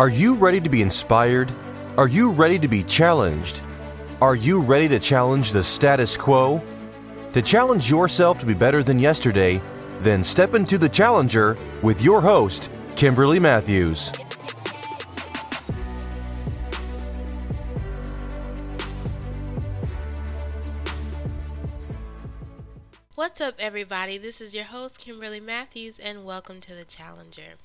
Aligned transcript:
Are 0.00 0.08
you 0.08 0.32
ready 0.34 0.62
to 0.62 0.70
be 0.70 0.80
inspired? 0.80 1.52
Are 1.98 2.08
you 2.08 2.30
ready 2.30 2.58
to 2.60 2.68
be 2.68 2.82
challenged? 2.84 3.60
Are 4.22 4.34
you 4.34 4.58
ready 4.58 4.88
to 4.88 4.98
challenge 4.98 5.52
the 5.52 5.62
status 5.62 6.16
quo? 6.16 6.62
To 7.34 7.42
challenge 7.42 7.90
yourself 7.90 8.38
to 8.38 8.46
be 8.46 8.54
better 8.54 8.82
than 8.82 8.98
yesterday, 8.98 9.60
then 9.98 10.24
step 10.24 10.54
into 10.54 10.78
the 10.78 10.88
challenger 10.88 11.54
with 11.82 12.00
your 12.00 12.22
host, 12.22 12.70
Kimberly 12.96 13.38
Matthews. 13.38 14.10
What's 23.16 23.42
up, 23.42 23.56
everybody? 23.58 24.16
This 24.16 24.40
is 24.40 24.54
your 24.54 24.64
host, 24.64 24.98
Kimberly 24.98 25.40
Matthews, 25.40 25.98
and 25.98 26.24
welcome 26.24 26.62
to 26.62 26.74
the 26.74 26.86
Challenger. 26.86 27.56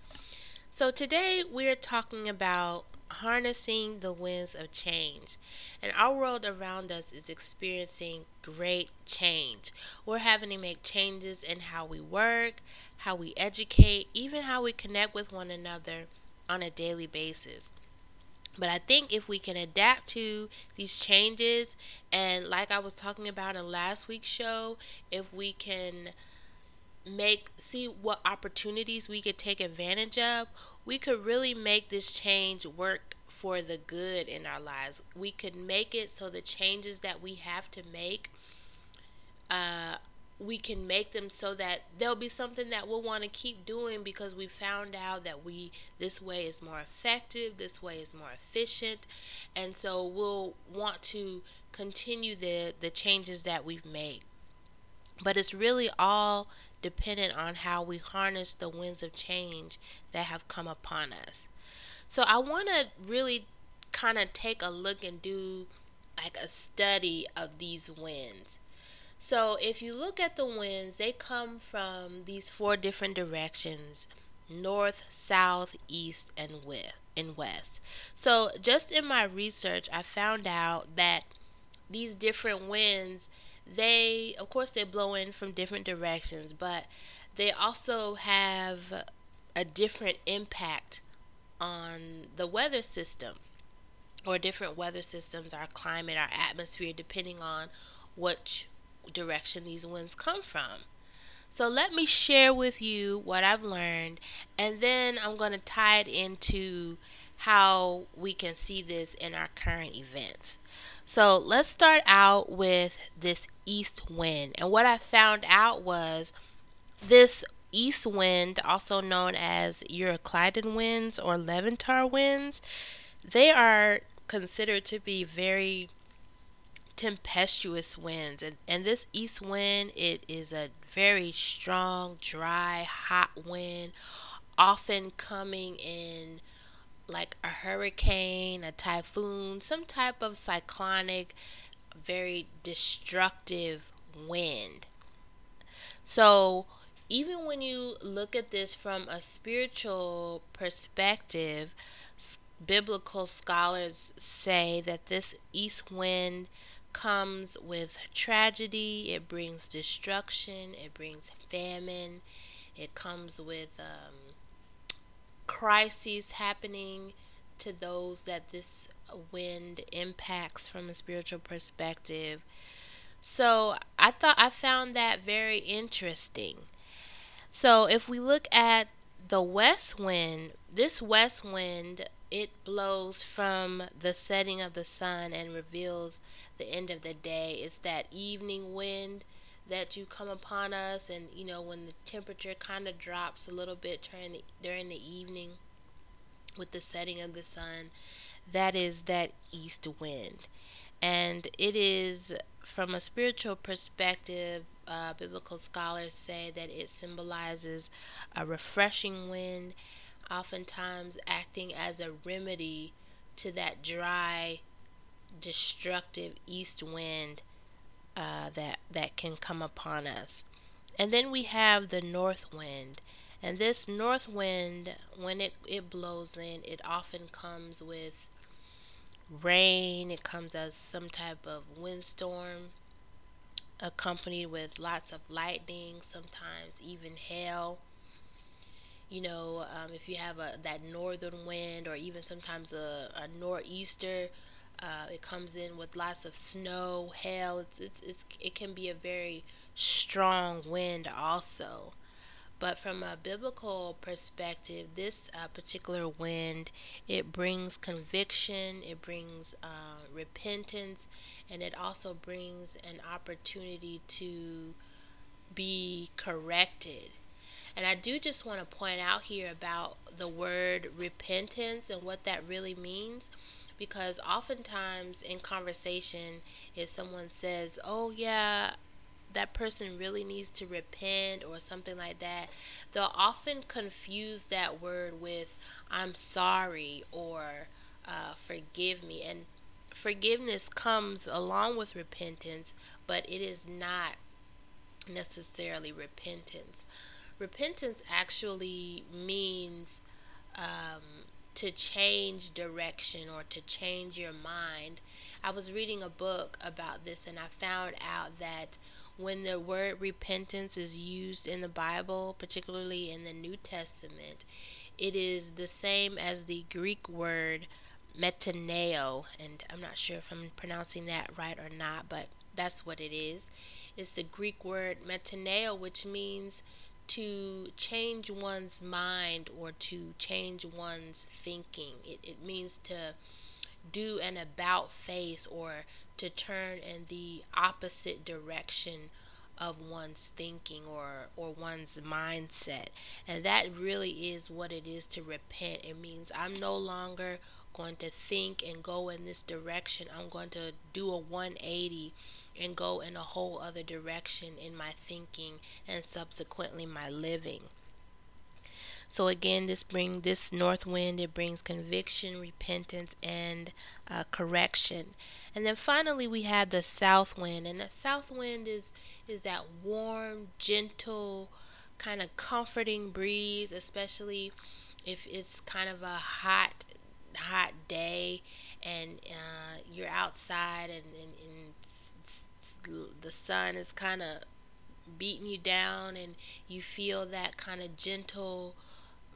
So, 0.75 0.91
today 0.91 1.41
we 1.49 1.69
are 1.69 1.75
talking 1.75 2.27
about 2.27 2.83
harnessing 3.07 4.01
the 4.01 4.11
winds 4.11 4.53
of 4.55 4.73
change. 4.73 5.37
And 5.81 5.93
our 5.95 6.13
world 6.13 6.45
around 6.45 6.91
us 6.91 7.13
is 7.13 7.29
experiencing 7.29 8.25
great 8.41 8.89
change. 9.05 9.71
We're 10.05 10.17
having 10.17 10.49
to 10.49 10.57
make 10.57 10.83
changes 10.83 11.43
in 11.43 11.61
how 11.61 11.85
we 11.85 12.01
work, 12.01 12.55
how 12.97 13.15
we 13.15 13.33
educate, 13.37 14.09
even 14.13 14.41
how 14.41 14.63
we 14.63 14.73
connect 14.73 15.13
with 15.15 15.31
one 15.31 15.49
another 15.49 16.07
on 16.49 16.61
a 16.61 16.69
daily 16.69 17.07
basis. 17.07 17.71
But 18.57 18.67
I 18.67 18.79
think 18.79 19.13
if 19.13 19.29
we 19.29 19.39
can 19.39 19.55
adapt 19.55 20.07
to 20.07 20.49
these 20.75 20.99
changes, 20.99 21.77
and 22.11 22.49
like 22.49 22.69
I 22.69 22.79
was 22.79 22.95
talking 22.95 23.29
about 23.29 23.55
in 23.55 23.71
last 23.71 24.09
week's 24.09 24.27
show, 24.27 24.77
if 25.09 25.33
we 25.33 25.53
can 25.53 26.09
make 27.05 27.49
see 27.57 27.85
what 27.85 28.19
opportunities 28.25 29.07
we 29.07 29.21
could 29.21 29.37
take 29.37 29.59
advantage 29.59 30.17
of, 30.17 30.47
we 30.85 30.97
could 30.97 31.25
really 31.25 31.53
make 31.53 31.89
this 31.89 32.11
change 32.11 32.65
work 32.65 33.15
for 33.27 33.61
the 33.61 33.77
good 33.77 34.27
in 34.27 34.45
our 34.45 34.59
lives. 34.59 35.01
We 35.15 35.31
could 35.31 35.55
make 35.55 35.93
it 35.93 36.11
so 36.11 36.29
the 36.29 36.41
changes 36.41 37.01
that 37.01 37.21
we 37.21 37.35
have 37.35 37.69
to 37.71 37.81
make 37.91 38.29
uh, 39.49 39.95
we 40.39 40.57
can 40.57 40.85
make 40.85 41.11
them 41.11 41.29
so 41.29 41.55
that 41.55 41.79
there'll 41.97 42.15
be 42.15 42.27
something 42.27 42.69
that 42.69 42.87
we'll 42.87 43.01
want 43.01 43.23
to 43.23 43.29
keep 43.29 43.65
doing 43.65 44.03
because 44.03 44.35
we 44.35 44.47
found 44.47 44.95
out 44.95 45.23
that 45.23 45.45
we 45.45 45.71
this 45.97 46.21
way 46.21 46.45
is 46.45 46.61
more 46.61 46.79
effective 46.79 47.55
this 47.57 47.81
way 47.81 47.99
is 47.99 48.13
more 48.13 48.31
efficient 48.33 49.07
and 49.55 49.77
so 49.77 50.05
we'll 50.05 50.53
want 50.73 51.01
to 51.01 51.41
continue 51.71 52.35
the 52.35 52.73
the 52.81 52.89
changes 52.89 53.43
that 53.43 53.63
we've 53.63 53.85
made 53.85 54.19
but 55.23 55.37
it's 55.37 55.53
really 55.53 55.89
all 55.97 56.47
dependent 56.85 57.35
on 57.35 57.55
how 57.55 57.81
we 57.81 57.97
harness 57.97 58.53
the 58.53 58.69
winds 58.69 59.01
of 59.01 59.11
change 59.11 59.79
that 60.11 60.25
have 60.25 60.47
come 60.47 60.67
upon 60.67 61.11
us. 61.11 61.47
So 62.07 62.21
I 62.27 62.37
want 62.37 62.69
to 62.69 62.85
really 63.03 63.45
kind 63.91 64.19
of 64.19 64.31
take 64.33 64.61
a 64.61 64.69
look 64.69 65.03
and 65.03 65.19
do 65.19 65.65
like 66.15 66.37
a 66.37 66.47
study 66.47 67.25
of 67.35 67.57
these 67.57 67.89
winds. 67.89 68.59
So 69.17 69.57
if 69.59 69.81
you 69.81 69.95
look 69.95 70.19
at 70.19 70.35
the 70.35 70.45
winds, 70.45 70.97
they 70.97 71.11
come 71.11 71.57
from 71.57 72.25
these 72.25 72.51
four 72.51 72.77
different 72.77 73.15
directions 73.15 74.07
north, 74.47 75.07
south, 75.09 75.75
east, 75.87 76.31
and 76.37 76.63
west. 76.63 76.93
And 77.17 77.35
west. 77.35 77.81
So 78.15 78.49
just 78.61 78.91
in 78.91 79.05
my 79.05 79.23
research, 79.23 79.89
I 79.91 80.03
found 80.03 80.45
out 80.45 80.95
that 80.97 81.21
these 81.89 82.13
different 82.13 82.67
winds 82.69 83.31
they 83.73 84.35
of 84.39 84.49
course 84.49 84.71
they 84.71 84.83
blow 84.83 85.13
in 85.13 85.31
from 85.31 85.51
different 85.51 85.85
directions 85.85 86.53
but 86.53 86.85
they 87.35 87.51
also 87.51 88.15
have 88.15 89.03
a 89.55 89.65
different 89.65 90.17
impact 90.25 91.01
on 91.59 92.27
the 92.35 92.47
weather 92.47 92.81
system 92.81 93.35
or 94.25 94.37
different 94.37 94.77
weather 94.77 95.01
systems 95.01 95.53
our 95.53 95.67
climate 95.67 96.17
our 96.17 96.29
atmosphere 96.49 96.93
depending 96.95 97.41
on 97.41 97.67
which 98.15 98.67
direction 99.13 99.63
these 99.63 99.85
winds 99.85 100.15
come 100.15 100.41
from 100.41 100.83
so 101.49 101.67
let 101.67 101.93
me 101.93 102.05
share 102.05 102.53
with 102.53 102.81
you 102.81 103.19
what 103.19 103.43
I've 103.43 103.63
learned 103.63 104.19
and 104.57 104.81
then 104.81 105.17
I'm 105.23 105.37
going 105.37 105.53
to 105.53 105.57
tie 105.57 105.99
it 105.99 106.07
into 106.07 106.97
how 107.37 108.03
we 108.15 108.33
can 108.33 108.55
see 108.55 108.81
this 108.81 109.13
in 109.15 109.35
our 109.35 109.49
current 109.55 109.95
events. 109.95 110.57
So 111.05 111.37
let's 111.37 111.69
start 111.69 112.01
out 112.07 112.51
with 112.51 112.97
this 113.19 113.47
east 113.65 114.09
wind. 114.09 114.55
And 114.57 114.71
what 114.71 114.85
I 114.85 114.97
found 114.97 115.45
out 115.47 115.83
was 115.83 116.33
this 117.05 117.45
east 117.71 118.07
wind, 118.07 118.59
also 118.65 119.01
known 119.01 119.35
as 119.35 119.83
Euroclydon 119.83 120.75
winds 120.75 121.19
or 121.19 121.37
Levanter 121.37 122.09
winds, 122.09 122.61
they 123.23 123.51
are 123.51 123.99
considered 124.27 124.85
to 124.85 124.99
be 124.99 125.23
very 125.23 125.89
tempestuous 126.95 127.97
winds 127.97 128.41
and, 128.41 128.55
and 128.69 128.85
this 128.85 129.05
east 129.11 129.41
wind 129.41 129.91
it 129.97 130.23
is 130.29 130.53
a 130.53 130.69
very 130.85 131.29
strong 131.29 132.17
dry 132.21 132.87
hot 132.89 133.29
wind 133.45 133.91
often 134.57 135.11
coming 135.11 135.75
in 135.75 136.39
like 137.07 137.37
a 137.43 137.47
hurricane, 137.47 138.63
a 138.63 138.71
typhoon, 138.71 139.61
some 139.61 139.85
type 139.85 140.21
of 140.21 140.37
cyclonic, 140.37 141.35
very 142.03 142.47
destructive 142.63 143.91
wind. 144.27 144.87
So, 146.03 146.65
even 147.09 147.45
when 147.45 147.61
you 147.61 147.95
look 148.01 148.35
at 148.35 148.51
this 148.51 148.73
from 148.73 149.07
a 149.07 149.21
spiritual 149.21 150.41
perspective, 150.53 151.73
biblical 152.65 153.27
scholars 153.27 154.13
say 154.17 154.81
that 154.85 155.07
this 155.07 155.35
east 155.53 155.91
wind 155.91 156.47
comes 156.93 157.57
with 157.59 157.97
tragedy, 158.13 159.11
it 159.13 159.27
brings 159.27 159.67
destruction, 159.67 160.73
it 160.73 160.93
brings 160.93 161.29
famine, 161.49 162.21
it 162.77 162.95
comes 162.95 163.39
with 163.39 163.79
um, 163.79 164.24
crises 165.47 166.31
happening 166.31 167.13
to 167.59 167.73
those 167.73 168.23
that 168.23 168.49
this 168.49 168.89
wind 169.31 169.81
impacts 169.91 170.67
from 170.67 170.89
a 170.89 170.93
spiritual 170.93 171.39
perspective. 171.39 172.41
So 173.21 173.75
I 173.97 174.11
thought 174.11 174.35
I 174.37 174.49
found 174.49 174.95
that 174.95 175.19
very 175.21 175.57
interesting. 175.57 176.57
So 177.51 177.85
if 177.87 178.09
we 178.09 178.19
look 178.19 178.47
at 178.51 178.87
the 179.27 179.41
west 179.41 179.99
wind, 179.99 180.53
this 180.73 181.01
west 181.01 181.43
wind 181.43 182.07
it 182.31 182.49
blows 182.63 183.21
from 183.21 183.83
the 183.97 184.13
setting 184.13 184.59
of 184.59 184.73
the 184.73 184.83
sun 184.83 185.31
and 185.31 185.53
reveals 185.53 186.19
the 186.57 186.65
end 186.65 186.89
of 186.89 187.01
the 187.01 187.13
day. 187.13 187.59
It's 187.63 187.77
that 187.79 188.07
evening 188.11 188.73
wind 188.73 189.23
that 189.69 189.97
you 189.97 190.05
come 190.05 190.29
upon 190.29 190.73
us 190.73 191.09
and 191.09 191.27
you 191.33 191.45
know 191.45 191.61
when 191.61 191.85
the 191.85 191.93
temperature 192.05 192.53
kind 192.57 192.87
of 192.87 192.97
drops 192.97 193.47
a 193.47 193.53
little 193.53 193.75
bit 193.75 194.07
during 194.11 194.33
the, 194.33 194.43
during 194.61 194.89
the 194.89 195.11
evening 195.11 195.51
with 196.57 196.71
the 196.71 196.81
setting 196.81 197.21
of 197.21 197.33
the 197.33 197.43
sun 197.43 197.89
that 198.51 198.75
is 198.75 199.03
that 199.03 199.31
east 199.51 199.87
wind. 199.99 200.47
And 201.01 201.47
it 201.57 201.75
is 201.75 202.35
from 202.63 202.95
a 202.95 202.99
spiritual 202.99 203.55
perspective 203.55 204.65
uh, 204.87 205.13
biblical 205.13 205.57
scholars 205.57 206.13
say 206.13 206.51
that 206.55 206.69
it 206.69 206.89
symbolizes 206.89 207.89
a 208.35 208.45
refreshing 208.45 209.29
wind 209.29 209.73
oftentimes 210.29 211.17
acting 211.27 211.73
as 211.73 211.99
a 211.99 212.11
remedy 212.23 212.93
to 213.35 213.51
that 213.51 213.83
dry 213.83 214.59
destructive 215.41 216.33
east 216.47 216.81
wind 216.81 217.41
uh, 218.15 218.49
that 218.53 218.79
that 218.91 219.15
can 219.15 219.35
come 219.37 219.61
upon 219.61 220.07
us. 220.07 220.45
And 220.97 221.11
then 221.11 221.31
we 221.31 221.43
have 221.43 221.89
the 221.89 222.01
north 222.01 222.53
wind. 222.53 223.01
And 223.43 223.57
this 223.57 223.87
north 223.87 224.27
wind, 224.27 224.95
when 225.19 225.39
it, 225.41 225.53
it 225.67 225.89
blows 225.89 226.35
in, 226.37 226.61
it 226.63 226.81
often 226.83 227.27
comes 227.31 227.83
with 227.83 228.27
rain, 229.41 230.09
it 230.09 230.23
comes 230.23 230.55
as 230.55 230.73
some 230.73 231.09
type 231.09 231.45
of 231.45 231.63
windstorm, 231.77 232.71
accompanied 233.79 234.47
with 234.47 234.79
lots 234.79 235.11
of 235.11 235.19
lightning, 235.29 235.95
sometimes 236.01 236.81
even 236.83 237.17
hail. 237.17 237.77
You 239.09 239.21
know, 239.21 239.65
um, 239.71 239.91
if 239.93 240.09
you 240.09 240.15
have 240.15 240.39
a 240.39 240.53
that 240.63 240.83
northern 240.83 241.45
wind, 241.45 241.87
or 241.87 241.95
even 241.95 242.23
sometimes 242.23 242.73
a, 242.73 243.09
a 243.15 243.27
nor'easter, 243.27 244.29
uh, 244.79 245.07
it 245.11 245.21
comes 245.21 245.55
in 245.55 245.77
with 245.77 245.95
lots 245.95 246.25
of 246.25 246.35
snow, 246.35 247.11
hail. 247.15 247.59
It's, 247.59 247.79
it's, 247.79 248.01
it's, 248.01 248.25
it 248.39 248.55
can 248.55 248.73
be 248.73 248.89
a 248.89 248.93
very 248.93 249.43
strong 249.75 250.61
wind 250.65 251.07
also. 251.07 251.93
But 252.57 252.79
from 252.79 253.03
a 253.03 253.17
biblical 253.21 253.97
perspective, 253.99 254.87
this 254.95 255.29
uh, 255.33 255.47
particular 255.47 256.07
wind, 256.07 256.71
it 257.07 257.33
brings 257.33 257.75
conviction, 257.75 258.81
it 258.81 259.01
brings 259.01 259.55
uh, 259.61 260.07
repentance, 260.13 261.09
and 261.49 261.61
it 261.61 261.77
also 261.77 262.13
brings 262.13 262.77
an 262.77 263.01
opportunity 263.13 263.99
to 264.07 264.73
be 265.53 266.09
corrected. 266.15 267.11
And 267.75 267.85
I 267.85 267.95
do 267.95 268.19
just 268.19 268.45
want 268.45 268.59
to 268.59 268.65
point 268.65 269.01
out 269.01 269.23
here 269.23 269.51
about 269.51 269.97
the 270.15 270.27
word 270.27 270.91
repentance 270.97 271.89
and 271.89 272.03
what 272.03 272.23
that 272.23 272.47
really 272.47 272.73
means 272.73 273.29
because 273.77 274.19
oftentimes 274.27 275.21
in 275.21 275.39
conversation 275.39 276.41
if 276.75 276.87
someone 276.89 277.29
says 277.29 277.79
oh 277.83 278.11
yeah 278.11 278.71
that 279.33 279.53
person 279.53 279.97
really 279.97 280.23
needs 280.23 280.49
to 280.49 280.65
repent 280.65 281.43
or 281.43 281.59
something 281.59 281.97
like 281.97 282.19
that 282.19 282.47
they'll 282.93 283.11
often 283.15 283.57
confuse 283.67 284.45
that 284.45 284.81
word 284.81 285.19
with 285.21 285.57
i'm 285.91 286.13
sorry 286.13 287.03
or 287.11 287.67
uh, 288.07 288.33
forgive 288.35 289.03
me 289.03 289.23
and 289.23 289.45
forgiveness 289.89 290.69
comes 290.69 291.27
along 291.29 291.75
with 291.75 291.95
repentance 291.95 292.73
but 293.07 293.25
it 293.27 293.41
is 293.41 293.67
not 293.67 294.15
necessarily 295.07 295.91
repentance. 295.91 296.87
Repentance 297.39 298.03
actually 298.11 299.03
means 299.13 300.01
um, 300.55 301.24
to 301.55 301.71
change 301.71 302.53
direction 302.53 303.29
or 303.33 303.43
to 303.49 303.61
change 303.61 304.19
your 304.19 304.33
mind. 304.33 305.01
I 305.43 305.51
was 305.51 305.71
reading 305.71 306.03
a 306.03 306.09
book 306.09 306.57
about 306.61 307.05
this 307.05 307.27
and 307.27 307.39
I 307.39 307.47
found 307.49 307.95
out 308.05 308.39
that 308.39 308.77
when 309.17 309.43
the 309.43 309.59
word 309.59 310.01
repentance 310.01 310.77
is 310.77 310.97
used 310.97 311.47
in 311.47 311.61
the 311.61 311.69
Bible, 311.69 312.35
particularly 312.37 313.11
in 313.11 313.23
the 313.23 313.33
New 313.33 313.55
Testament, 313.55 314.43
it 314.97 315.15
is 315.15 315.51
the 315.51 315.67
same 315.67 316.17
as 316.17 316.43
the 316.43 316.65
Greek 316.69 317.07
word 317.07 317.67
metaneo, 318.19 319.25
and 319.39 319.63
I'm 319.71 319.81
not 319.81 319.97
sure 319.97 320.17
if 320.17 320.31
I'm 320.31 320.51
pronouncing 320.55 321.05
that 321.05 321.31
right 321.37 321.57
or 321.57 321.73
not, 321.75 322.09
but 322.09 322.27
that's 322.55 322.85
what 322.85 322.99
it 322.99 323.13
is. 323.13 323.49
It's 323.97 324.13
the 324.13 324.23
Greek 324.23 324.63
word 324.65 324.97
metaneo, 325.07 325.77
which 325.77 326.05
means 326.05 326.63
to 327.07 327.67
change 327.77 328.29
one's 328.31 328.81
mind 328.81 329.49
or 329.59 329.71
to 329.71 330.13
change 330.17 330.65
one's 330.65 331.25
thinking. 331.29 331.93
It, 332.05 332.19
it 332.23 332.43
means 332.43 332.77
to 332.79 333.13
do 333.91 334.19
an 334.19 334.37
about 334.37 334.91
face 334.91 335.45
or 335.47 335.85
to 336.17 336.29
turn 336.29 336.79
in 336.79 337.05
the 337.07 337.43
opposite 337.53 338.25
direction 338.25 339.09
of 339.57 339.79
one's 339.89 340.31
thinking 340.35 340.81
or 340.85 341.27
or 341.37 341.51
one's 341.53 341.97
mindset 342.05 342.87
and 343.25 343.45
that 343.45 343.67
really 343.77 344.31
is 344.33 344.49
what 344.49 344.71
it 344.73 344.85
is 344.85 345.07
to 345.07 345.23
repent 345.23 345.79
it 345.85 345.97
means 345.97 346.29
i'm 346.37 346.53
no 346.55 346.75
longer 346.75 347.37
going 347.75 347.95
to 347.97 348.09
think 348.09 348.63
and 348.65 348.81
go 348.81 349.09
in 349.09 349.25
this 349.25 349.41
direction 349.41 350.07
i'm 350.17 350.29
going 350.29 350.49
to 350.49 350.71
do 350.93 351.11
a 351.11 351.17
180 351.17 352.13
and 352.59 352.75
go 352.75 353.01
in 353.01 353.15
a 353.15 353.19
whole 353.19 353.59
other 353.59 353.83
direction 353.83 354.53
in 354.63 354.75
my 354.75 354.91
thinking 354.97 355.59
and 355.87 356.03
subsequently 356.03 356.85
my 356.85 357.09
living 357.09 357.63
so 359.07 359.27
again, 359.27 359.67
this 359.67 359.83
bring 359.83 360.21
this 360.21 360.51
north 360.51 360.85
wind. 360.85 361.19
It 361.19 361.33
brings 361.33 361.61
conviction, 361.61 362.39
repentance, 362.39 363.15
and 363.21 363.71
uh, 364.09 364.23
correction. 364.31 365.13
And 365.53 365.65
then 365.65 365.75
finally, 365.75 366.27
we 366.27 366.41
have 366.43 366.69
the 366.69 366.83
south 366.83 367.37
wind, 367.37 367.67
and 367.67 367.79
the 367.79 367.89
south 367.89 368.31
wind 368.31 368.67
is 368.67 368.91
is 369.27 369.41
that 369.41 369.65
warm, 369.83 370.47
gentle, 370.57 371.49
kind 371.97 372.21
of 372.21 372.35
comforting 372.35 373.11
breeze, 373.11 373.71
especially 373.71 374.51
if 375.05 375.27
it's 375.27 375.61
kind 375.61 375.89
of 375.89 376.01
a 376.01 376.15
hot 376.15 376.85
hot 377.35 377.71
day 377.87 378.41
and 378.83 379.19
uh, 379.29 379.79
you're 379.91 380.07
outside 380.07 380.89
and, 380.89 381.05
and, 381.21 381.33
and 381.47 381.73
the 383.21 383.31
sun 383.31 383.75
is 383.75 383.91
kind 383.91 384.21
of 384.21 384.37
beating 385.17 385.47
you 385.47 385.57
down 385.57 386.15
and 386.15 386.35
you 386.67 386.81
feel 386.81 387.25
that 387.25 387.57
kind 387.57 387.81
of 387.81 387.95
gentle 387.95 388.75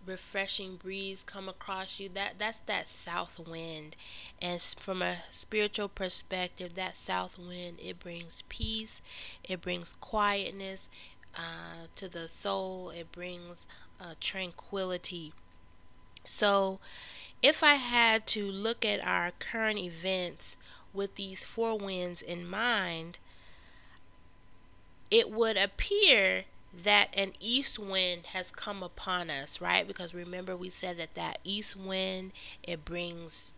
refreshing 0.06 0.76
breeze 0.78 1.24
come 1.24 1.48
across 1.48 2.00
you 2.00 2.10
that 2.10 2.34
that's 2.40 2.60
that 2.60 2.88
south 2.88 3.40
wind. 3.48 3.96
And 4.42 4.62
from 4.62 5.02
a 5.02 5.18
spiritual 5.32 5.90
perspective 5.90 6.76
that 6.76 6.98
south 6.98 7.38
wind 7.38 7.78
it 7.80 8.00
brings 8.00 8.44
peace 8.50 9.02
it 9.44 9.62
brings 9.62 9.94
quietness 10.00 10.90
uh, 11.36 11.88
to 11.96 12.08
the 12.08 12.28
soul 12.28 12.90
it 12.90 13.12
brings 13.12 13.68
uh, 14.02 14.16
tranquility. 14.20 15.34
So 16.26 16.80
if 17.42 17.64
i 17.64 17.76
had 17.76 18.26
to 18.28 18.46
look 18.52 18.86
at 18.86 19.04
our 19.06 19.32
current 19.40 19.80
events 19.80 20.58
with 20.94 21.16
these 21.16 21.44
four 21.44 21.78
winds 21.78 22.22
in 22.22 22.48
mind 22.48 23.18
it 25.12 25.32
would 25.32 25.58
appear 25.58 26.46
that 26.74 27.10
an 27.18 27.34
east 27.40 27.80
wind 27.80 28.28
has 28.28 28.52
come 28.52 28.84
upon 28.84 29.30
us, 29.30 29.60
right? 29.60 29.88
Because 29.88 30.14
remember, 30.14 30.56
we 30.56 30.70
said 30.70 30.98
that 30.98 31.16
that 31.16 31.40
east 31.44 31.76
wind 31.76 32.32
it 32.62 32.86
brings 32.86 33.54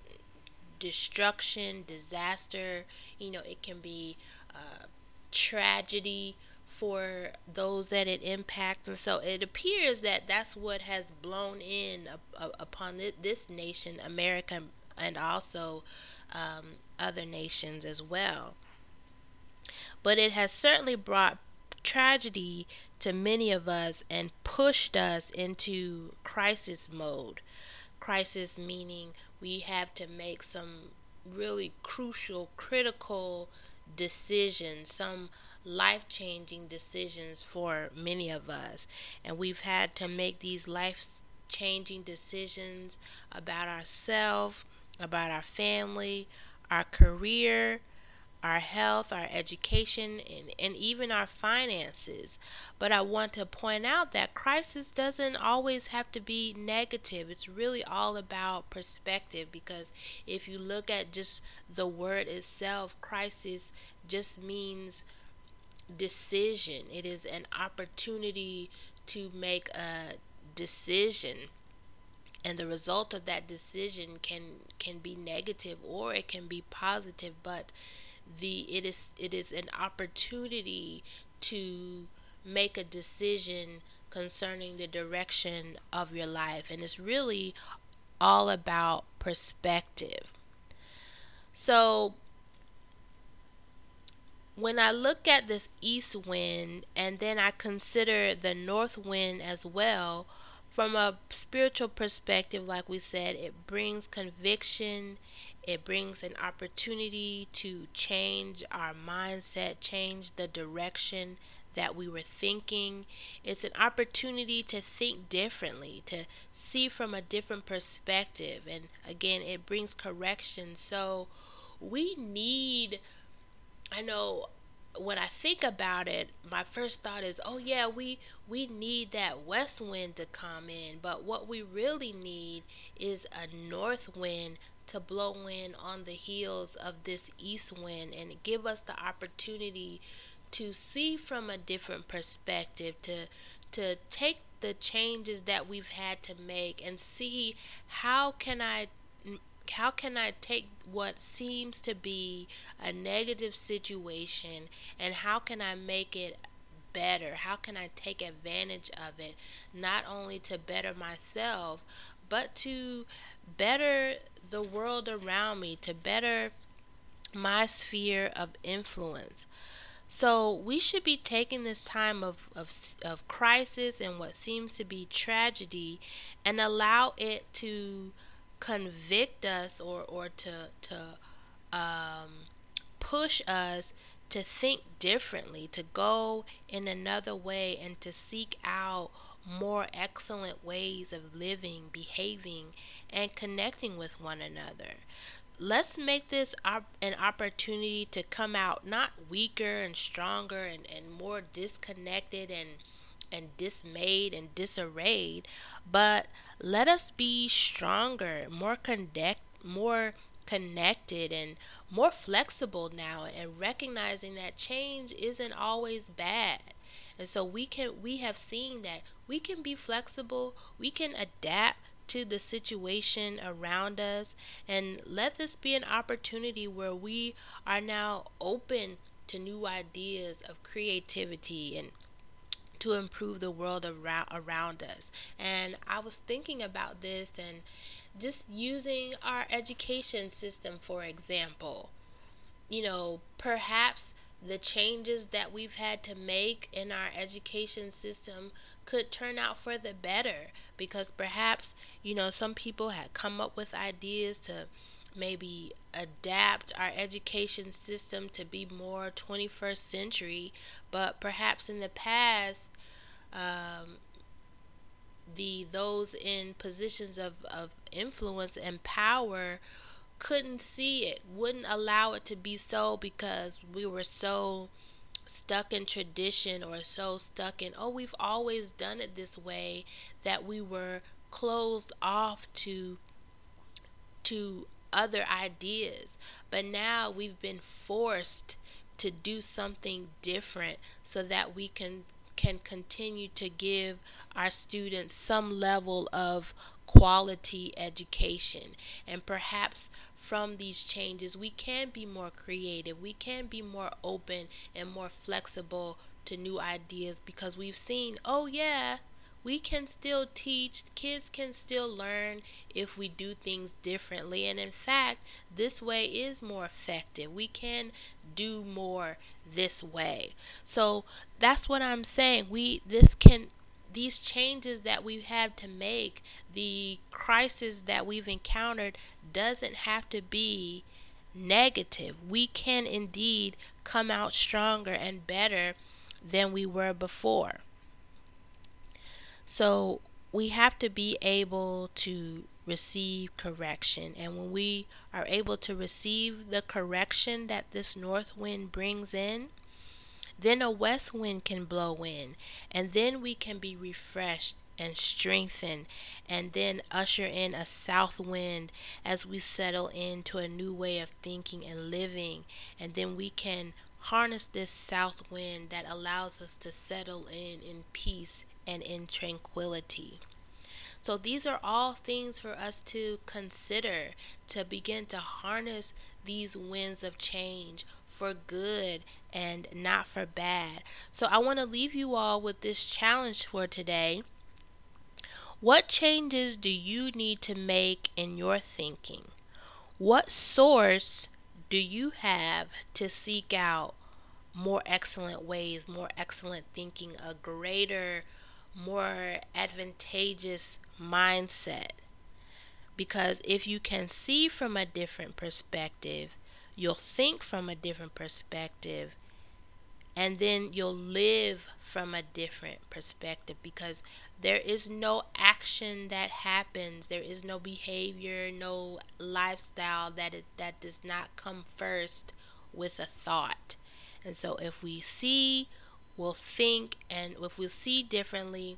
destruction, 0.80 1.83
disaster. 1.88 2.86
You 3.19 3.31
know, 3.31 3.42
it 3.42 3.62
can 3.62 3.80
be 3.80 4.18
uh, 4.56 4.86
tragedy 5.31 6.36
for 6.71 7.31
those 7.53 7.89
that 7.89 8.07
it 8.07 8.23
impacts, 8.23 8.88
and 8.88 8.97
so 8.97 9.18
it 9.18 9.44
appears 9.44 10.00
that 10.01 10.25
that's 10.25 10.56
what 10.56 10.81
has 10.81 11.12
blown 11.12 11.59
in 11.59 12.07
upon 12.59 12.97
this 13.21 13.50
nation, 13.50 14.00
America, 14.03 14.63
and 14.97 15.18
also 15.18 15.83
um, 16.31 16.77
other 16.97 17.25
nations 17.25 17.83
as 17.83 18.01
well. 18.01 18.53
But 20.01 20.18
it 20.18 20.31
has 20.31 20.53
certainly 20.53 20.95
brought 20.95 21.39
tragedy 21.83 22.68
to 23.00 23.12
many 23.12 23.51
of 23.51 23.68
us 23.68 24.06
and 24.09 24.31
pushed 24.45 24.95
us 24.95 25.29
into 25.31 26.15
crisis 26.23 26.89
mode. 26.91 27.41
Crisis 28.00 28.57
meaning 28.57 29.12
we 29.41 29.59
have 29.59 29.94
to 29.95 30.07
make 30.07 30.41
some 30.41 30.94
really 31.25 31.73
crucial, 31.83 32.50
critical 32.56 33.50
decisions, 33.95 34.91
some 34.91 35.29
life 35.63 36.08
changing 36.08 36.68
decisions 36.68 37.44
for 37.44 37.90
many 37.96 38.30
of 38.30 38.50
us. 38.50 38.88
And 39.24 39.38
we've 39.38 39.62
had 39.62 39.96
to 39.98 40.08
make 40.08 40.40
these 40.40 40.68
life 40.68 41.22
changing 41.48 42.04
decisions 42.04 42.98
about 43.31 43.68
ourselves, 43.68 44.66
about 45.00 45.31
our 45.31 45.42
family, 45.42 46.28
our 46.69 46.86
career, 46.86 47.81
our 48.44 48.60
health, 48.60 49.13
our 49.13 49.28
education, 49.31 50.19
and, 50.22 50.52
and 50.58 50.75
even 50.75 51.12
our 51.12 51.28
finances. 51.28 52.40
But 52.80 52.92
I 52.92 53.02
want 53.02 53.34
to 53.34 53.46
point 53.46 53.86
out 53.86 54.14
that 54.14 54.34
crisis 54.34 54.92
doesn't 54.92 55.36
always 55.36 55.88
have 55.88 56.12
to 56.14 56.19
be 56.19 56.56
negative. 56.57 57.30
It's 57.30 57.48
really 57.48 57.83
all 57.83 58.18
about 58.18 58.69
perspective 58.71 59.52
because 59.52 59.94
if 60.26 60.47
you 60.47 60.57
look 60.57 60.90
at 60.90 61.12
just 61.12 61.44
the 61.69 61.85
word 61.85 62.28
itself, 62.28 63.00
crisis 63.00 63.71
just 64.07 64.42
means 64.42 65.04
decision. 65.98 66.86
It 66.92 67.06
is 67.06 67.26
an 67.26 67.48
opportunity 67.57 68.69
to 69.07 69.30
make 69.33 69.69
a 69.69 70.16
decision. 70.56 71.50
And 72.44 72.57
the 72.57 72.66
result 72.68 73.14
of 73.14 73.26
that 73.26 73.48
decision 73.48 74.19
can 74.21 74.62
can 74.80 74.98
be 74.98 75.16
negative 75.16 75.78
or 75.88 76.14
it 76.14 76.28
can 76.28 76.48
be 76.48 76.64
positive 76.71 77.36
but 77.44 77.71
the 78.40 78.62
it 78.62 78.83
is 78.86 79.14
it 79.19 79.33
is 79.33 79.52
an 79.54 79.69
opportunity 79.80 81.04
to 81.42 82.07
make 82.44 82.78
a 82.78 82.83
decision 82.83 83.81
concerning 84.10 84.78
the 84.78 84.88
direction 84.88 85.78
of 85.94 86.14
your 86.16 86.28
life. 86.28 86.69
And 86.69 86.81
it's 86.81 87.00
really 87.00 87.54
all 88.19 88.50
about 88.50 89.06
perspective. 89.19 90.26
So 91.54 92.14
when 94.56 94.80
I 94.80 94.92
look 94.92 95.28
at 95.28 95.48
this 95.48 95.70
east 95.81 96.16
wind 96.16 96.86
and 96.96 97.20
then 97.20 97.40
I 97.40 97.52
consider 97.52 98.36
the 98.36 98.54
north 98.54 98.98
wind 98.98 99.42
as 99.42 99.66
well, 99.66 100.26
from 100.70 100.96
a 100.96 101.18
spiritual 101.30 101.90
perspective, 101.90 102.66
like 102.66 102.88
we 102.88 103.00
said, 103.00 103.36
it 103.36 103.68
brings 103.68 104.08
conviction, 104.08 105.18
it 105.64 105.84
brings 105.84 106.24
an 106.24 106.34
opportunity 106.42 107.48
to 107.54 107.88
change 107.94 108.64
our 108.72 108.94
mindset, 108.94 109.76
change 109.81 110.36
the 110.36 110.48
direction 110.48 111.38
that 111.76 111.96
we 111.96 112.08
were 112.08 112.22
thinking. 112.22 113.06
It's 113.44 113.64
an 113.64 113.72
opportunity 113.80 114.64
to 114.64 114.81
think 114.81 115.30
differently, 115.30 116.04
to 116.08 116.26
see 116.54 116.90
from 116.90 117.14
a 117.14 117.22
different 117.22 117.66
perspective. 117.66 118.64
And 118.70 118.90
again, 119.08 119.42
it 119.42 119.66
brings 119.66 119.94
correction. 119.94 120.76
So 120.76 121.28
we 121.80 122.16
need, 122.16 123.00
I 123.92 124.02
know 124.02 124.48
when 124.98 125.18
I 125.18 125.28
think 125.28 125.64
about 125.64 126.07
it, 126.07 126.30
my 126.50 126.64
first 126.64 127.02
thought 127.02 127.24
is, 127.24 127.40
oh 127.45 127.57
yeah, 127.57 127.88
we 127.88 128.19
we 128.48 128.68
need 128.68 129.12
that 129.12 129.45
west 129.45 129.81
wind 129.81 130.16
to 130.18 130.26
come 130.26 130.69
in, 130.69 131.00
but 131.02 131.24
what 131.24 131.48
we 131.48 131.62
really 131.62 132.12
need 132.12 132.64
is 133.00 133.26
a 133.31 133.48
north 133.56 134.16
wind 134.16 134.57
to 134.88 135.00
blow 135.00 135.48
in 135.48 135.76
on 135.76 136.04
the 136.04 136.12
heels 136.12 136.76
of 136.76 137.04
this 137.06 137.31
east 137.38 137.78
wind 137.78 138.14
and 138.14 138.44
give 138.44 138.66
us 138.66 138.81
the 138.81 139.00
opportunity 139.02 140.02
to 140.52 140.74
see 140.74 141.16
from 141.16 141.50
a 141.50 141.57
different 141.57 142.07
perspective 142.07 143.02
to 143.02 143.28
to 143.71 143.95
take 144.10 144.40
the 144.60 144.74
changes 144.74 145.44
that 145.44 145.68
we've 145.68 145.90
had 145.90 146.21
to 146.21 146.36
make 146.36 146.86
and 146.86 147.00
see 147.00 147.56
how 147.88 148.31
can 148.33 148.62
I 148.62 148.88
how 149.71 149.91
can 149.91 150.18
I 150.18 150.33
take 150.41 150.68
what 150.89 151.21
seems 151.21 151.80
to 151.81 151.95
be 151.95 152.47
a 152.81 152.91
negative 152.91 153.56
situation 153.56 154.69
and 154.99 155.13
how 155.13 155.39
can 155.39 155.61
I 155.61 155.75
make 155.75 156.15
it 156.15 156.37
better? 156.94 157.35
How 157.35 157.56
can 157.56 157.77
I 157.77 157.89
take 157.95 158.21
advantage 158.21 158.89
of 158.91 159.19
it 159.19 159.35
not 159.73 160.03
only 160.09 160.39
to 160.39 160.57
better 160.57 160.94
myself 160.94 161.85
but 162.31 162.56
to 162.56 163.06
better 163.57 164.15
the 164.49 164.61
world 164.61 165.09
around 165.09 165.59
me, 165.59 165.75
to 165.81 165.94
better 165.94 166.51
my 167.33 167.65
sphere 167.65 168.31
of 168.35 168.49
influence. 168.63 169.45
So 170.07 170.53
we 170.53 170.80
should 170.80 171.03
be 171.03 171.18
taking 171.18 171.63
this 171.63 171.81
time 171.81 172.23
of, 172.23 172.49
of, 172.56 172.71
of 173.03 173.25
crisis 173.27 174.01
and 174.01 174.19
what 174.19 174.35
seems 174.35 174.75
to 174.77 174.83
be 174.83 175.07
tragedy 175.09 175.99
and 176.44 176.59
allow 176.59 177.13
it 177.18 177.45
to 177.53 178.11
convict 178.61 179.44
us 179.44 179.81
or, 179.81 180.03
or 180.03 180.30
to, 180.30 180.69
to 180.81 180.95
um, 181.73 182.45
push 183.01 183.41
us 183.47 183.94
to 184.30 184.41
think 184.41 184.81
differently, 184.99 185.68
to 185.73 185.83
go 185.83 186.45
in 186.69 186.87
another 186.87 187.35
way, 187.35 187.77
and 187.83 187.99
to 187.99 188.13
seek 188.13 188.57
out 188.63 189.11
more 189.45 189.87
excellent 189.94 190.63
ways 190.63 191.11
of 191.11 191.35
living, 191.35 191.89
behaving, 191.91 192.68
and 193.09 193.35
connecting 193.35 193.97
with 193.97 194.21
one 194.21 194.39
another. 194.39 194.95
Let's 195.59 195.97
make 195.97 196.30
this 196.30 196.56
op- 196.63 196.95
an 197.01 197.15
opportunity 197.21 198.07
to 198.11 198.23
come 198.23 198.56
out 198.56 198.87
not 198.87 199.11
weaker 199.30 199.83
and 199.83 199.95
stronger 199.95 200.63
and, 200.63 200.87
and 200.89 201.11
more 201.11 201.41
disconnected 201.41 202.49
and 202.49 202.69
and 203.31 203.56
dismayed 203.57 204.33
and 204.33 204.54
disarrayed, 204.56 205.47
but 205.90 206.28
let 206.61 206.88
us 206.88 207.11
be 207.11 207.47
stronger, 207.47 208.47
more 208.50 208.76
connect, 208.76 209.42
more 209.64 210.14
connected 210.45 211.31
and 211.31 211.56
more 211.90 212.11
flexible 212.11 212.92
now 212.94 213.26
and 213.26 213.59
recognizing 213.59 214.35
that 214.35 214.57
change 214.57 215.14
isn't 215.14 215.54
always 215.54 216.09
bad. 216.09 216.59
And 217.18 217.28
so 217.28 217.44
we 217.44 217.66
can 217.66 218.02
we 218.02 218.18
have 218.18 218.35
seen 218.38 218.81
that 218.81 219.02
we 219.28 219.40
can 219.40 219.61
be 219.61 219.76
flexible, 219.76 220.56
we 220.80 220.92
can 220.92 221.14
adapt 221.16 221.78
to 222.07 222.26
the 222.26 222.40
situation 222.40 223.40
around 223.45 224.02
us 224.02 224.35
and 224.68 225.02
let 225.06 225.35
this 225.35 225.56
be 225.56 225.73
an 225.76 225.85
opportunity 225.85 226.68
where 226.68 226.94
we 226.94 227.33
are 227.66 227.80
now 227.80 228.26
open 228.42 228.97
to 229.28 229.40
new 229.40 229.66
ideas 229.66 230.42
of 230.42 230.61
creativity 230.64 231.78
and 231.78 231.92
to 232.81 232.94
improve 232.94 233.40
the 233.40 233.52
world 233.52 233.85
around 233.85 234.28
around 234.31 234.83
us. 234.83 235.11
And 235.40 235.78
I 235.88 236.00
was 236.00 236.18
thinking 236.18 236.61
about 236.61 237.02
this 237.02 237.33
and 237.38 237.61
just 238.19 238.50
using 238.50 239.14
our 239.23 239.45
education 239.50 240.30
system 240.30 240.76
for 240.81 241.04
example. 241.04 241.90
You 242.69 242.83
know, 242.83 243.21
perhaps 243.38 244.14
the 244.45 244.57
changes 244.57 245.28
that 245.28 245.54
we've 245.54 245.76
had 245.76 246.02
to 246.04 246.16
make 246.16 246.68
in 246.73 246.92
our 246.92 247.09
education 247.16 247.92
system 247.92 248.52
could 248.85 249.11
turn 249.11 249.38
out 249.38 249.57
for 249.57 249.78
the 249.78 249.94
better 249.94 250.47
because 250.78 251.11
perhaps 251.11 251.76
you 252.02 252.16
know 252.16 252.31
some 252.31 252.56
people 252.56 252.90
had 252.90 253.14
come 253.14 253.40
up 253.40 253.56
with 253.56 253.76
ideas 253.76 254.40
to 254.40 254.66
maybe 255.15 255.71
adapt 255.94 256.71
our 256.80 256.91
education 256.95 257.71
system 257.71 258.30
to 258.30 258.45
be 258.45 258.65
more 258.65 259.11
21st 259.15 259.77
century 259.77 260.53
but 260.89 261.19
perhaps 261.19 261.69
in 261.69 261.80
the 261.80 261.89
past 261.89 262.71
um, 263.33 263.97
the 265.35 265.65
those 265.71 266.13
in 266.13 266.53
positions 266.56 267.18
of, 267.18 267.33
of 267.45 267.71
influence 267.91 268.57
and 268.57 268.83
power 268.83 269.59
couldn't 270.19 270.61
see 270.61 271.07
it, 271.07 271.21
wouldn't 271.33 271.65
allow 271.68 272.13
it 272.13 272.23
to 272.25 272.35
be 272.35 272.56
so 272.56 272.95
because 272.95 273.59
we 273.73 273.85
were 273.85 274.03
so 274.03 274.69
stuck 275.25 275.73
in 275.73 275.85
tradition 275.85 276.63
or 276.63 276.81
so 276.81 277.18
stuck 277.18 277.61
in, 277.61 277.73
oh, 277.77 277.89
we've 277.89 278.13
always 278.19 278.71
done 278.71 278.99
it 278.99 279.15
this 279.15 279.35
way 279.37 279.83
that 280.23 280.45
we 280.45 280.61
were 280.61 281.01
closed 281.31 281.91
off 282.01 282.47
to 282.53 282.97
to 284.23 284.68
other 284.94 285.24
ideas. 285.30 286.18
But 286.50 286.66
now 286.66 287.12
we've 287.12 287.40
been 287.40 287.60
forced 287.60 288.57
to 288.98 289.12
do 289.12 289.42
something 289.42 290.10
different 290.21 290.78
so 291.04 291.24
that 291.24 291.56
we 291.56 291.68
can 291.68 292.04
can 292.36 292.57
continue 292.60 293.28
to 293.36 293.50
give 293.50 294.00
our 294.36 294.50
students 294.50 295.14
some 295.14 295.60
level 295.60 296.10
of 296.12 296.56
quality 296.88 297.71
education. 297.78 298.71
And 299.07 299.26
perhaps 299.26 299.92
from 300.16 300.57
these 300.57 300.83
changes, 300.83 301.38
we 301.38 301.52
can 301.52 301.90
be 301.90 302.06
more 302.06 302.31
creative, 302.31 303.02
we 303.02 303.14
can 303.14 303.45
be 303.45 303.62
more 303.62 303.92
open 304.04 304.48
and 304.76 304.92
more 304.92 305.10
flexible 305.10 305.98
to 306.26 306.36
new 306.36 306.60
ideas 306.60 307.21
because 307.24 307.57
we've 307.57 307.76
seen, 307.76 308.18
oh, 308.26 308.45
yeah, 308.48 308.98
we 309.44 309.60
can 309.60 309.88
still 309.88 310.28
teach, 310.33 310.83
kids 310.95 311.30
can 311.30 311.54
still 311.54 311.90
learn 311.90 312.42
if 312.74 312.98
we 312.98 313.07
do 313.07 313.33
things 313.33 313.78
differently. 313.81 314.48
And 314.48 314.60
in 314.60 314.71
fact, 314.71 315.19
this 315.54 315.81
way 315.81 316.06
is 316.06 316.44
more 316.44 316.66
effective. 316.66 317.33
We 317.33 317.48
can 317.48 317.92
do 318.36 318.64
more 318.64 319.18
this 319.54 319.83
way. 319.83 320.31
So 320.64 321.04
that's 321.40 321.68
what 321.68 321.81
I'm 321.81 322.04
saying. 322.04 322.48
We 322.50 322.81
this 322.86 323.16
can 323.16 323.48
these 323.94 324.19
changes 324.19 324.83
that 324.83 325.04
we've 325.04 325.26
had 325.26 325.57
to 325.57 325.68
make, 325.68 326.24
the 326.54 326.98
crisis 327.10 327.81
that 327.81 328.06
we've 328.06 328.28
encountered 328.28 328.98
doesn't 329.33 329.76
have 329.76 330.10
to 330.10 330.21
be 330.21 330.83
negative. 331.33 332.16
We 332.30 332.48
can 332.48 332.86
indeed 332.86 333.57
come 333.83 334.10
out 334.10 334.33
stronger 334.33 334.94
and 334.94 335.28
better 335.28 335.74
than 336.26 336.52
we 336.52 336.66
were 336.66 336.94
before. 336.94 337.60
So 339.54 340.00
we 340.31 340.48
have 340.48 340.80
to 340.80 340.88
be 340.88 341.18
able 341.22 341.90
to 341.96 342.46
receive 342.66 343.36
correction. 343.36 344.14
And 344.18 344.38
when 344.38 344.54
we 344.54 344.86
are 345.14 345.26
able 345.28 345.58
to 345.58 345.76
receive 345.76 346.52
the 346.52 346.62
correction 346.62 347.48
that 347.48 347.70
this 347.72 347.98
north 347.98 348.38
wind 348.38 348.72
brings 348.72 349.14
in, 349.14 349.50
then 350.40 350.62
a 350.62 350.72
west 350.72 351.14
wind 351.14 351.44
can 351.44 351.66
blow 351.66 351.96
in, 352.06 352.38
and 352.72 352.94
then 352.94 353.22
we 353.22 353.36
can 353.36 353.58
be 353.58 353.76
refreshed 353.76 354.56
and 354.80 354.96
strengthened, 354.96 355.86
and 356.30 356.54
then 356.54 356.81
usher 356.90 357.26
in 357.26 357.54
a 357.54 357.66
south 357.66 358.22
wind 358.22 358.72
as 359.04 359.26
we 359.26 359.38
settle 359.38 359.90
into 359.90 360.38
a 360.38 360.48
new 360.48 360.74
way 360.74 361.00
of 361.00 361.10
thinking 361.22 361.66
and 361.66 361.92
living, 361.92 362.46
and 362.80 362.94
then 362.94 363.18
we 363.18 363.30
can 363.30 363.74
harness 364.00 364.46
this 364.46 364.72
south 364.72 365.30
wind 365.30 365.72
that 365.72 365.92
allows 365.92 366.42
us 366.42 366.56
to 366.56 366.72
settle 366.72 367.28
in 367.28 367.60
in 367.62 367.84
peace 367.92 368.46
and 368.71 368.81
in 368.81 369.06
tranquility. 369.06 370.19
So, 371.01 371.18
these 371.18 371.45
are 371.47 371.59
all 371.63 371.94
things 371.94 372.40
for 372.40 372.51
us 372.51 372.80
to 372.81 373.19
consider 373.25 374.11
to 374.49 374.63
begin 374.63 375.07
to 375.07 375.18
harness 375.18 375.94
these 376.25 376.56
winds 376.56 377.04
of 377.04 377.18
change 377.18 377.85
for 378.06 378.33
good 378.33 379.01
and 379.33 379.68
not 379.73 380.06
for 380.06 380.25
bad. 380.25 380.83
So, 381.11 381.28
I 381.30 381.40
want 381.40 381.59
to 381.59 381.66
leave 381.66 381.95
you 381.95 382.16
all 382.16 382.40
with 382.40 382.61
this 382.61 382.85
challenge 382.85 383.47
for 383.47 383.66
today. 383.66 384.21
What 385.59 385.87
changes 385.87 386.56
do 386.56 386.69
you 386.69 387.11
need 387.11 387.42
to 387.42 387.56
make 387.56 388.09
in 388.16 388.37
your 388.37 388.59
thinking? 388.59 389.30
What 389.97 390.31
source 390.31 391.28
do 391.69 391.78
you 391.78 392.11
have 392.11 392.68
to 392.95 393.09
seek 393.09 393.54
out 393.54 393.95
more 394.54 394.81
excellent 394.85 395.44
ways, 395.44 395.87
more 395.87 396.09
excellent 396.18 396.66
thinking, 396.73 397.13
a 397.25 397.33
greater 397.33 398.23
more 398.75 399.37
advantageous 399.56 400.80
mindset. 401.01 401.92
Because 402.97 403.42
if 403.45 403.68
you 403.68 403.80
can 403.80 404.09
see 404.09 404.47
from 404.47 404.78
a 404.78 404.85
different 404.85 405.35
perspective, 405.35 406.35
you'll 406.75 406.94
think 406.94 407.44
from 407.44 407.69
a 407.69 407.75
different 407.75 408.16
perspective, 408.16 409.11
and 410.16 410.40
then 410.40 410.69
you'll 410.73 410.94
live 410.94 411.69
from 411.80 412.13
a 412.13 412.21
different 412.21 412.90
perspective. 412.90 413.56
Because 413.63 414.04
there 414.40 414.57
is 414.57 414.90
no 414.90 415.23
action 415.37 416.09
that 416.09 416.30
happens. 416.30 417.07
There 417.07 417.21
is 417.21 417.44
no 417.44 417.59
behavior 417.59 418.51
no 418.51 418.99
lifestyle 419.19 420.11
that 420.11 420.33
it, 420.33 420.45
that 420.57 420.80
does 420.81 421.01
not 421.04 421.35
come 421.35 421.63
first 421.75 422.33
with 422.73 422.99
a 422.99 423.06
thought. 423.06 423.75
And 424.23 424.35
so 424.35 424.56
if 424.56 424.83
we 424.83 424.99
see 425.01 425.68
will 426.21 426.33
think 426.33 426.97
and 427.09 427.35
if 427.42 427.57
we 427.57 427.68
see 427.68 428.04
differently 428.04 428.78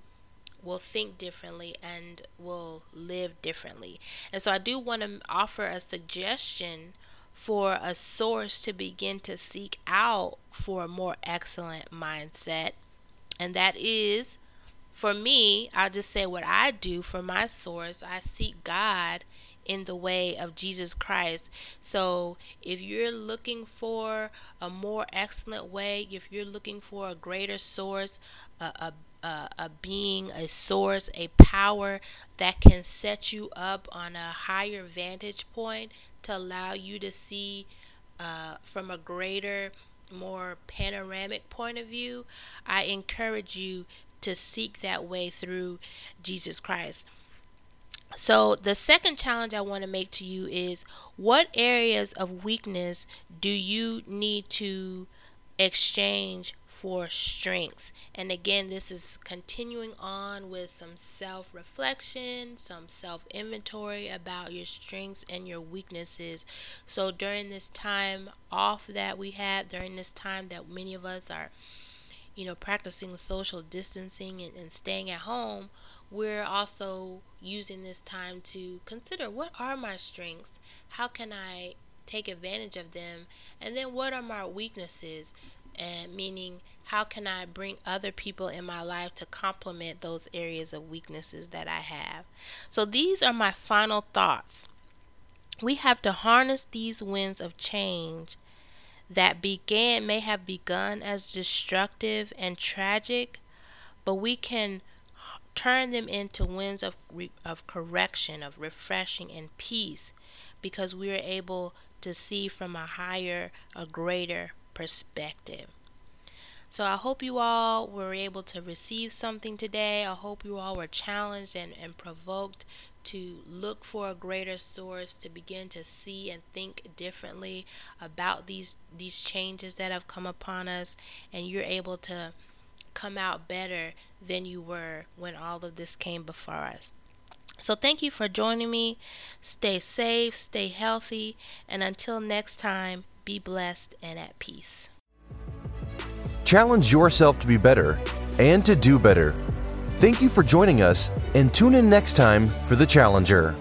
will 0.63 0.79
think 0.79 1.17
differently 1.17 1.75
and 1.83 2.21
will 2.39 2.83
live 2.93 3.33
differently. 3.41 3.99
And 4.31 4.41
so 4.41 4.53
I 4.53 4.57
do 4.57 4.79
want 4.79 5.01
to 5.01 5.19
offer 5.27 5.65
a 5.65 5.81
suggestion 5.81 6.93
for 7.33 7.77
a 7.81 7.93
source 7.93 8.61
to 8.61 8.71
begin 8.71 9.19
to 9.21 9.35
seek 9.35 9.79
out 9.85 10.37
for 10.51 10.85
a 10.85 10.87
more 10.87 11.15
excellent 11.23 11.91
mindset, 11.91 12.71
and 13.39 13.53
that 13.55 13.75
is 13.75 14.37
for 14.93 15.13
me, 15.13 15.69
I'll 15.73 15.89
just 15.89 16.11
say 16.11 16.25
what 16.27 16.45
I 16.45 16.69
do 16.71 17.01
for 17.01 17.23
my 17.23 17.47
source. 17.47 18.03
I 18.03 18.19
seek 18.19 18.63
God 18.63 19.25
in 19.65 19.85
the 19.85 19.95
way 19.95 20.37
of 20.37 20.55
Jesus 20.55 20.93
Christ. 20.93 21.49
So, 21.81 22.37
if 22.61 22.81
you're 22.81 23.11
looking 23.11 23.65
for 23.65 24.31
a 24.61 24.69
more 24.69 25.05
excellent 25.13 25.65
way, 25.65 26.07
if 26.11 26.31
you're 26.31 26.45
looking 26.45 26.81
for 26.81 27.09
a 27.09 27.15
greater 27.15 27.57
source, 27.57 28.19
a, 28.59 28.71
a 28.79 28.93
a, 29.23 29.47
a, 29.57 29.69
being, 29.81 30.31
a 30.31 30.47
source, 30.49 31.09
a 31.13 31.29
power 31.37 32.01
that 32.37 32.59
can 32.59 32.83
set 32.83 33.31
you 33.31 33.49
up 33.55 33.87
on 33.91 34.17
a 34.17 34.31
higher 34.31 34.83
vantage 34.83 35.49
point 35.53 35.93
to 36.23 36.35
allow 36.35 36.73
you 36.73 36.99
to 36.99 37.09
see 37.09 37.65
uh, 38.19 38.55
from 38.63 38.91
a 38.91 38.97
greater, 38.97 39.71
more 40.11 40.57
panoramic 40.67 41.49
point 41.49 41.77
of 41.77 41.87
view, 41.87 42.25
I 42.67 42.83
encourage 42.83 43.55
you 43.55 43.85
to 44.21 44.35
seek 44.35 44.81
that 44.81 45.03
way 45.03 45.29
through 45.29 45.79
Jesus 46.21 46.59
Christ. 46.59 47.05
So, 48.15 48.55
the 48.55 48.75
second 48.75 49.17
challenge 49.17 49.53
I 49.53 49.61
want 49.61 49.83
to 49.83 49.89
make 49.89 50.09
to 50.11 50.25
you 50.25 50.47
is 50.47 50.83
what 51.17 51.47
areas 51.55 52.13
of 52.13 52.43
weakness 52.43 53.05
do 53.39 53.49
you 53.49 54.01
need 54.07 54.49
to 54.51 55.07
exchange 55.59 56.53
for 56.65 57.07
strengths? 57.09 57.91
And 58.15 58.31
again, 58.31 58.67
this 58.67 58.91
is 58.91 59.17
continuing 59.17 59.93
on 59.99 60.49
with 60.49 60.69
some 60.69 60.97
self 60.97 61.53
reflection, 61.53 62.57
some 62.57 62.87
self 62.87 63.25
inventory 63.31 64.09
about 64.09 64.53
your 64.53 64.65
strengths 64.65 65.25
and 65.29 65.47
your 65.47 65.61
weaknesses. 65.61 66.45
So, 66.85 67.11
during 67.11 67.49
this 67.49 67.69
time 67.69 68.29
off 68.51 68.87
that 68.87 69.17
we 69.17 69.31
had, 69.31 69.69
during 69.69 69.95
this 69.95 70.11
time 70.11 70.49
that 70.49 70.69
many 70.69 70.93
of 70.93 71.05
us 71.05 71.29
are 71.31 71.51
you 72.35 72.45
know, 72.45 72.55
practicing 72.55 73.15
social 73.17 73.61
distancing 73.61 74.41
and, 74.41 74.55
and 74.55 74.71
staying 74.71 75.09
at 75.09 75.19
home, 75.21 75.69
we're 76.13 76.43
also 76.43 77.21
using 77.41 77.83
this 77.83 77.99
time 77.99 78.39
to 78.41 78.79
consider 78.85 79.29
what 79.29 79.49
are 79.59 79.75
my 79.75 79.97
strengths? 79.97 80.59
How 80.89 81.07
can 81.07 81.33
I 81.33 81.73
take 82.05 82.27
advantage 82.27 82.77
of 82.77 82.91
them? 82.91 83.25
And 83.59 83.75
then 83.75 83.93
what 83.93 84.13
are 84.13 84.21
my 84.21 84.45
weaknesses? 84.45 85.33
And 85.75 86.13
meaning, 86.13 86.61
how 86.85 87.03
can 87.03 87.25
I 87.25 87.45
bring 87.45 87.77
other 87.83 88.11
people 88.11 88.47
in 88.47 88.63
my 88.63 88.83
life 88.83 89.15
to 89.15 89.25
complement 89.25 90.01
those 90.01 90.27
areas 90.31 90.71
of 90.71 90.91
weaknesses 90.91 91.47
that 91.47 91.67
I 91.67 91.79
have? 91.79 92.25
So, 92.69 92.85
these 92.85 93.23
are 93.23 93.33
my 93.33 93.49
final 93.51 94.05
thoughts. 94.13 94.67
We 95.63 95.75
have 95.75 95.99
to 96.03 96.11
harness 96.11 96.67
these 96.69 97.01
winds 97.01 97.41
of 97.41 97.57
change 97.57 98.37
that 99.09 99.41
began 99.41 100.05
may 100.05 100.19
have 100.19 100.45
begun 100.45 101.01
as 101.01 101.31
destructive 101.31 102.31
and 102.37 102.55
tragic, 102.55 103.39
but 104.05 104.15
we 104.15 104.35
can 104.35 104.81
turn 105.55 105.91
them 105.91 106.07
into 106.07 106.45
winds 106.45 106.83
of 106.83 106.95
of 107.45 107.67
correction, 107.67 108.43
of 108.43 108.59
refreshing 108.59 109.31
and 109.31 109.55
peace 109.57 110.13
because 110.61 110.95
we 110.95 111.11
are 111.11 111.21
able 111.23 111.73
to 112.01 112.13
see 112.13 112.47
from 112.47 112.75
a 112.75 112.85
higher, 112.85 113.51
a 113.75 113.85
greater 113.85 114.51
perspective. 114.73 115.67
So 116.69 116.85
I 116.85 116.95
hope 116.95 117.21
you 117.21 117.37
all 117.37 117.87
were 117.87 118.15
able 118.15 118.41
to 118.41 118.59
receive 118.59 119.11
something 119.11 119.57
today. 119.57 120.05
I 120.05 120.15
hope 120.15 120.43
you 120.43 120.57
all 120.57 120.75
were 120.75 120.87
challenged 120.87 121.55
and, 121.55 121.71
and 121.79 121.95
provoked 121.95 122.65
to 123.03 123.43
look 123.47 123.85
for 123.85 124.09
a 124.09 124.15
greater 124.15 124.57
source, 124.57 125.13
to 125.15 125.29
begin 125.29 125.69
to 125.69 125.83
see 125.83 126.31
and 126.31 126.41
think 126.51 126.89
differently 126.95 127.67
about 128.01 128.47
these 128.47 128.75
these 128.97 129.21
changes 129.21 129.75
that 129.75 129.91
have 129.91 130.07
come 130.07 130.25
upon 130.25 130.67
us, 130.67 130.97
and 131.31 131.45
you're 131.47 131.61
able 131.61 131.97
to 131.97 132.33
come 132.93 133.17
out 133.17 133.47
better 133.47 133.93
than 134.25 134.45
you 134.45 134.61
were 134.61 135.05
when 135.15 135.35
all 135.35 135.63
of 135.63 135.75
this 135.75 135.95
came 135.95 136.23
before 136.23 136.55
us. 136.55 136.93
So, 137.59 137.75
thank 137.75 138.01
you 138.01 138.11
for 138.11 138.27
joining 138.27 138.71
me. 138.71 138.97
Stay 139.41 139.79
safe, 139.79 140.35
stay 140.35 140.67
healthy, 140.67 141.37
and 141.69 141.83
until 141.83 142.19
next 142.19 142.57
time, 142.57 143.03
be 143.25 143.39
blessed 143.39 143.95
and 144.01 144.17
at 144.19 144.37
peace. 144.39 144.89
Challenge 146.45 146.91
yourself 146.91 147.39
to 147.39 147.47
be 147.47 147.57
better 147.57 147.97
and 148.39 148.65
to 148.65 148.75
do 148.75 148.99
better. 148.99 149.33
Thank 149.99 150.21
you 150.21 150.27
for 150.27 150.43
joining 150.43 150.81
us, 150.81 151.09
and 151.33 151.53
tune 151.53 151.75
in 151.75 151.89
next 151.89 152.15
time 152.15 152.47
for 152.65 152.75
The 152.75 152.85
Challenger. 152.85 153.55